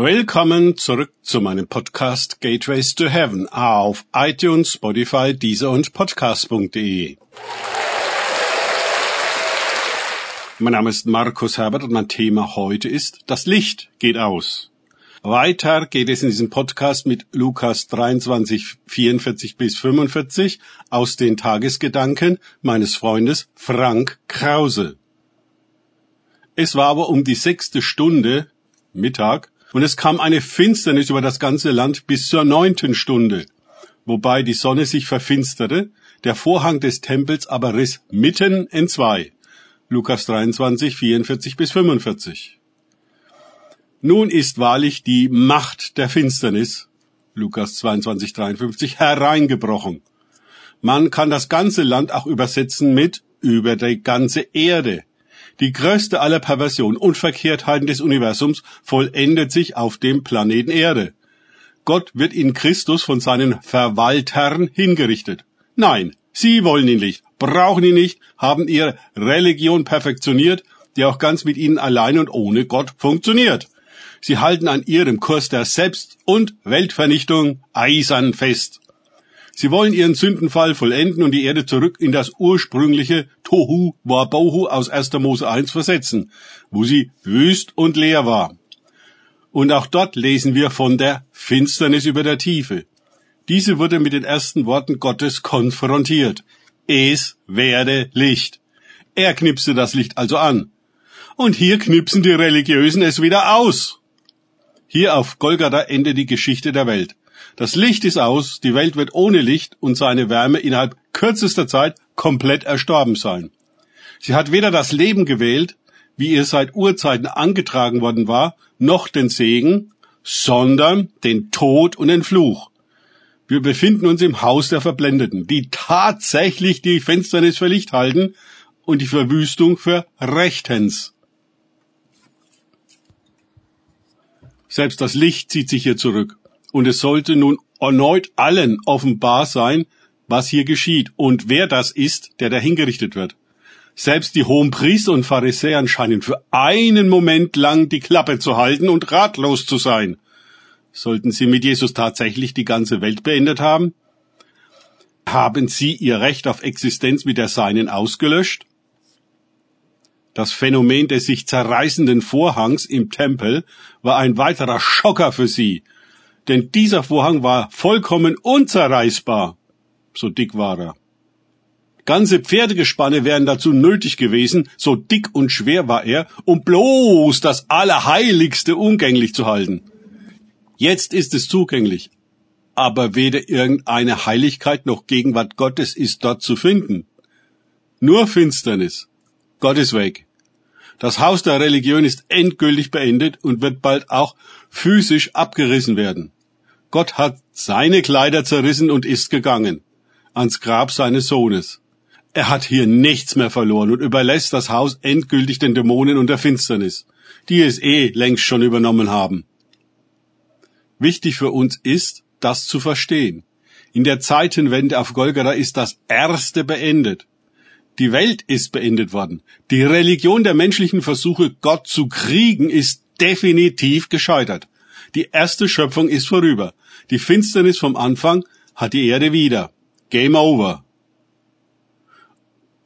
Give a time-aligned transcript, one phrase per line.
[0.00, 7.16] Willkommen zurück zu meinem Podcast Gateways to Heaven auf iTunes, Spotify, Deezer und Podcast.de.
[10.60, 14.70] Mein Name ist Markus Herbert und mein Thema heute ist Das Licht geht aus.
[15.24, 20.60] Weiter geht es in diesem Podcast mit Lukas 23, 44 bis 45
[20.90, 24.96] aus den Tagesgedanken meines Freundes Frank Krause.
[26.54, 28.48] Es war aber um die sechste Stunde,
[28.92, 33.46] Mittag, und es kam eine Finsternis über das ganze Land bis zur neunten Stunde,
[34.04, 35.90] wobei die Sonne sich verfinsterte,
[36.24, 39.32] der Vorhang des Tempels aber riss mitten entzwei.
[39.88, 42.58] Lukas 23, 44 bis 45.
[44.00, 46.88] Nun ist wahrlich die Macht der Finsternis,
[47.34, 50.02] Lukas 22, 53, hereingebrochen.
[50.80, 55.04] Man kann das ganze Land auch übersetzen mit über die ganze Erde.
[55.60, 61.14] Die größte aller Perversionen und Verkehrtheiten des Universums vollendet sich auf dem Planeten Erde.
[61.84, 65.44] Gott wird in Christus von seinen Verwaltern hingerichtet.
[65.74, 70.62] Nein, sie wollen ihn nicht, brauchen ihn nicht, haben ihre Religion perfektioniert,
[70.96, 73.68] die auch ganz mit ihnen allein und ohne Gott funktioniert.
[74.20, 78.80] Sie halten an ihrem Kurs der Selbst- und Weltvernichtung eisern fest.
[79.60, 84.88] Sie wollen ihren Sündenfall vollenden und die Erde zurück in das ursprüngliche Tohu Wabohu aus
[84.88, 85.14] 1.
[85.14, 86.30] Mose 1 versetzen,
[86.70, 88.56] wo sie wüst und leer war.
[89.50, 92.86] Und auch dort lesen wir von der Finsternis über der Tiefe.
[93.48, 96.44] Diese wurde mit den ersten Worten Gottes konfrontiert.
[96.86, 98.60] Es werde Licht.
[99.16, 100.70] Er knipste das Licht also an.
[101.34, 103.98] Und hier knipsen die Religiösen es wieder aus.
[104.86, 107.17] Hier auf Golgatha endet die Geschichte der Welt.
[107.56, 111.96] Das Licht ist aus, die Welt wird ohne Licht und seine Wärme innerhalb kürzester Zeit
[112.14, 113.50] komplett erstorben sein.
[114.20, 115.76] Sie hat weder das Leben gewählt,
[116.16, 122.22] wie ihr seit Urzeiten angetragen worden war, noch den Segen, sondern den Tod und den
[122.22, 122.70] Fluch.
[123.46, 128.34] Wir befinden uns im Haus der Verblendeten, die tatsächlich die Finsternis für Licht halten
[128.84, 131.14] und die Verwüstung für rechtens.
[134.68, 136.38] Selbst das Licht zieht sich hier zurück
[136.72, 139.86] und es sollte nun erneut allen offenbar sein,
[140.26, 143.36] was hier geschieht und wer das ist, der dahingerichtet wird.
[143.94, 148.88] Selbst die hohen Priester und Pharisäer scheinen für einen Moment lang die Klappe zu halten
[148.88, 150.18] und ratlos zu sein.
[150.92, 153.94] Sollten sie mit Jesus tatsächlich die ganze Welt beendet haben?
[155.26, 158.66] Haben sie ihr Recht auf Existenz mit der Seinen ausgelöscht?
[160.32, 163.64] Das Phänomen des sich zerreißenden Vorhangs im Tempel
[164.02, 165.82] war ein weiterer Schocker für sie,
[166.48, 169.56] denn dieser Vorhang war vollkommen unzerreißbar.
[170.14, 170.94] So dick war er.
[172.04, 177.68] Ganze Pferdegespanne wären dazu nötig gewesen, so dick und schwer war er, um bloß das
[177.68, 179.82] Allerheiligste umgänglich zu halten.
[180.78, 182.10] Jetzt ist es zugänglich,
[182.74, 187.06] aber weder irgendeine Heiligkeit noch Gegenwart Gottes ist dort zu finden.
[188.00, 189.08] Nur Finsternis.
[189.60, 190.24] Gott ist weg.
[190.98, 194.34] Das Haus der Religion ist endgültig beendet und wird bald auch
[194.70, 196.32] physisch abgerissen werden.
[196.90, 199.82] Gott hat seine Kleider zerrissen und ist gegangen
[200.38, 201.80] ans Grab seines Sohnes.
[202.32, 206.38] Er hat hier nichts mehr verloren und überlässt das Haus endgültig den Dämonen und der
[206.38, 207.06] Finsternis,
[207.48, 209.44] die es eh längst schon übernommen haben.
[210.98, 213.42] Wichtig für uns ist, das zu verstehen.
[213.92, 217.26] In der Zeitenwende auf Golgatha ist das Erste beendet.
[217.98, 219.42] Die Welt ist beendet worden.
[219.70, 224.68] Die Religion der menschlichen Versuche, Gott zu kriegen, ist definitiv gescheitert.
[225.14, 226.74] Die erste Schöpfung ist vorüber.
[227.10, 229.70] Die Finsternis vom Anfang hat die Erde wieder.
[230.10, 230.84] Game over.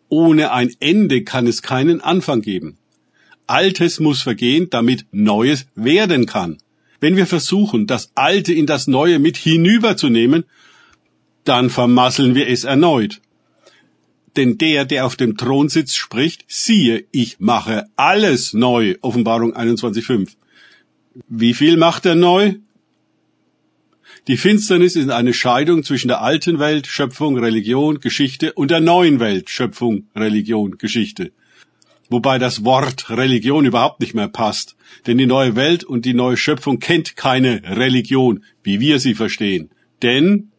[0.08, 2.76] Ohne ein Ende kann es keinen Anfang geben.
[3.46, 6.58] Altes muss vergehen, damit Neues werden kann.
[7.00, 10.44] Wenn wir versuchen, das Alte in das Neue mit hinüberzunehmen,
[11.44, 13.20] dann vermasseln wir es erneut.
[14.36, 18.96] Denn der, der auf dem Thron sitzt, spricht, siehe, ich mache alles neu.
[19.00, 20.36] Offenbarung 21.5.
[21.28, 22.54] Wie viel macht er neu?
[24.28, 29.18] Die Finsternis ist eine Scheidung zwischen der alten Welt, Schöpfung, Religion, Geschichte und der neuen
[29.20, 31.32] Welt, Schöpfung, Religion, Geschichte.
[32.08, 34.76] Wobei das Wort Religion überhaupt nicht mehr passt,
[35.06, 39.70] denn die neue Welt und die neue Schöpfung kennt keine Religion, wie wir sie verstehen.
[40.02, 40.52] Denn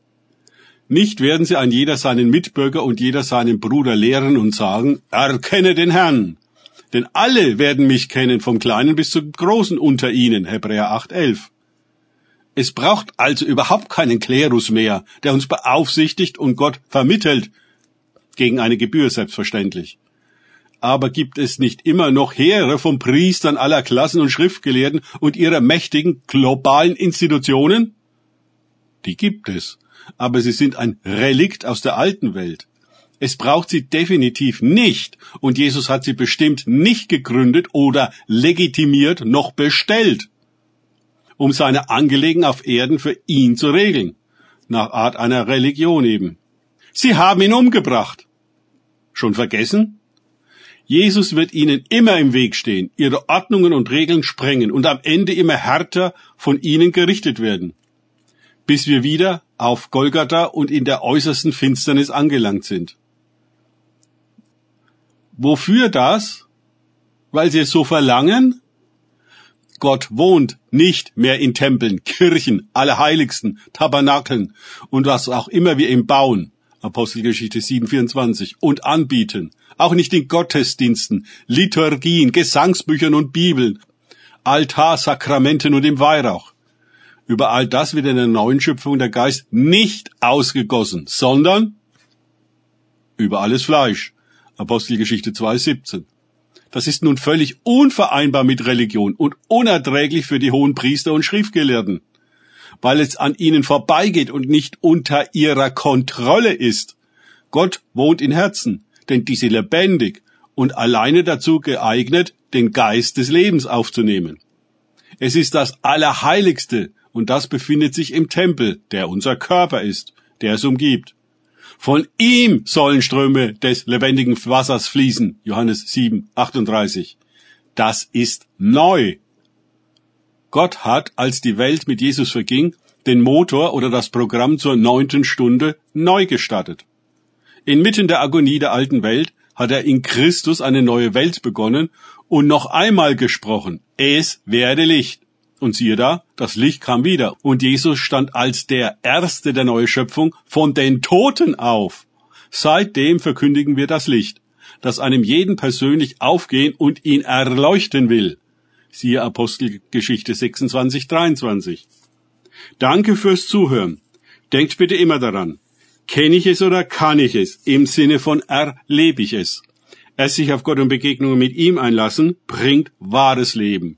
[0.90, 5.74] nicht werden sie an jeder seinen Mitbürger und jeder seinen Bruder lehren und sagen, erkenne
[5.74, 6.38] den Herrn,
[6.94, 10.46] denn alle werden mich kennen, vom Kleinen bis zum Großen unter ihnen.
[10.46, 11.40] Hebräer 8,11.
[12.56, 17.50] Es braucht also überhaupt keinen Klerus mehr, der uns beaufsichtigt und Gott vermittelt,
[18.36, 19.98] gegen eine Gebühr selbstverständlich.
[20.80, 25.62] Aber gibt es nicht immer noch Heere von Priestern aller Klassen und Schriftgelehrten und ihrer
[25.62, 27.96] mächtigen globalen Institutionen?
[29.06, 29.80] Die gibt es,
[30.18, 32.68] aber sie sind ein Relikt aus der alten Welt.
[33.26, 39.54] Es braucht sie definitiv nicht, und Jesus hat sie bestimmt nicht gegründet oder legitimiert noch
[39.54, 40.28] bestellt,
[41.38, 44.18] um seine Angelegenheiten auf Erden für ihn zu regeln,
[44.68, 46.38] nach Art einer Religion eben.
[46.92, 48.28] Sie haben ihn umgebracht.
[49.14, 50.02] Schon vergessen?
[50.86, 55.32] Jesus wird ihnen immer im Weg stehen, ihre Ordnungen und Regeln sprengen und am Ende
[55.32, 57.74] immer härter von ihnen gerichtet werden,
[58.68, 62.98] bis wir wieder auf Golgatha und in der äußersten Finsternis angelangt sind.
[65.38, 66.46] Wofür das?
[67.32, 68.62] Weil sie es so verlangen?
[69.80, 74.54] Gott wohnt nicht mehr in Tempeln, Kirchen, Allerheiligsten, Tabernakeln
[74.90, 76.52] und was auch immer wir ihm bauen.
[76.82, 79.52] Apostelgeschichte 7,24 und anbieten.
[79.78, 83.80] Auch nicht in Gottesdiensten, Liturgien, Gesangsbüchern und Bibeln,
[84.44, 86.54] Altarsakramenten und im Weihrauch.
[87.26, 91.76] Über all das wird in der neuen Schöpfung der Geist nicht ausgegossen, sondern
[93.18, 94.14] über alles Fleisch.
[94.64, 96.04] Apostelgeschichte 2,17.
[96.72, 102.02] Das ist nun völlig unvereinbar mit Religion und unerträglich für die hohen Priester und Schriftgelehrten
[102.82, 106.98] weil es an ihnen vorbeigeht und nicht unter ihrer Kontrolle ist.
[107.52, 110.22] Gott wohnt in Herzen, denn die sind lebendig
[110.56, 114.40] und alleine dazu geeignet, den Geist des Lebens aufzunehmen.
[115.20, 120.56] Es ist das Allerheiligste und das befindet sich im Tempel, der unser Körper ist, der
[120.56, 121.16] es umgibt.
[121.84, 127.18] Von ihm sollen Ströme des lebendigen Wassers fließen, Johannes 7, 38.
[127.76, 129.18] Das ist neu.
[130.50, 132.74] Gott hat, als die Welt mit Jesus verging,
[133.06, 136.86] den Motor oder das Programm zur neunten Stunde neu gestartet.
[137.66, 141.90] Inmitten der Agonie der alten Welt hat er in Christus eine neue Welt begonnen
[142.30, 145.23] und noch einmal gesprochen, es werde Licht.
[145.64, 149.88] Und siehe da, das Licht kam wieder und Jesus stand als der Erste der neuen
[149.88, 152.06] Schöpfung von den Toten auf.
[152.52, 154.42] Seitdem verkündigen wir das Licht,
[154.82, 158.38] das einem jeden persönlich aufgehen und ihn erleuchten will
[158.94, 161.88] siehe Apostelgeschichte 26, 23.
[162.80, 164.02] Danke fürs Zuhören.
[164.52, 165.60] Denkt bitte immer daran.
[166.08, 167.56] Kenne ich es oder kann ich es?
[167.66, 169.64] Im Sinne von erlebe ich es.
[170.16, 173.98] Es sich auf Gott und Begegnungen mit ihm einlassen, bringt wahres Leben.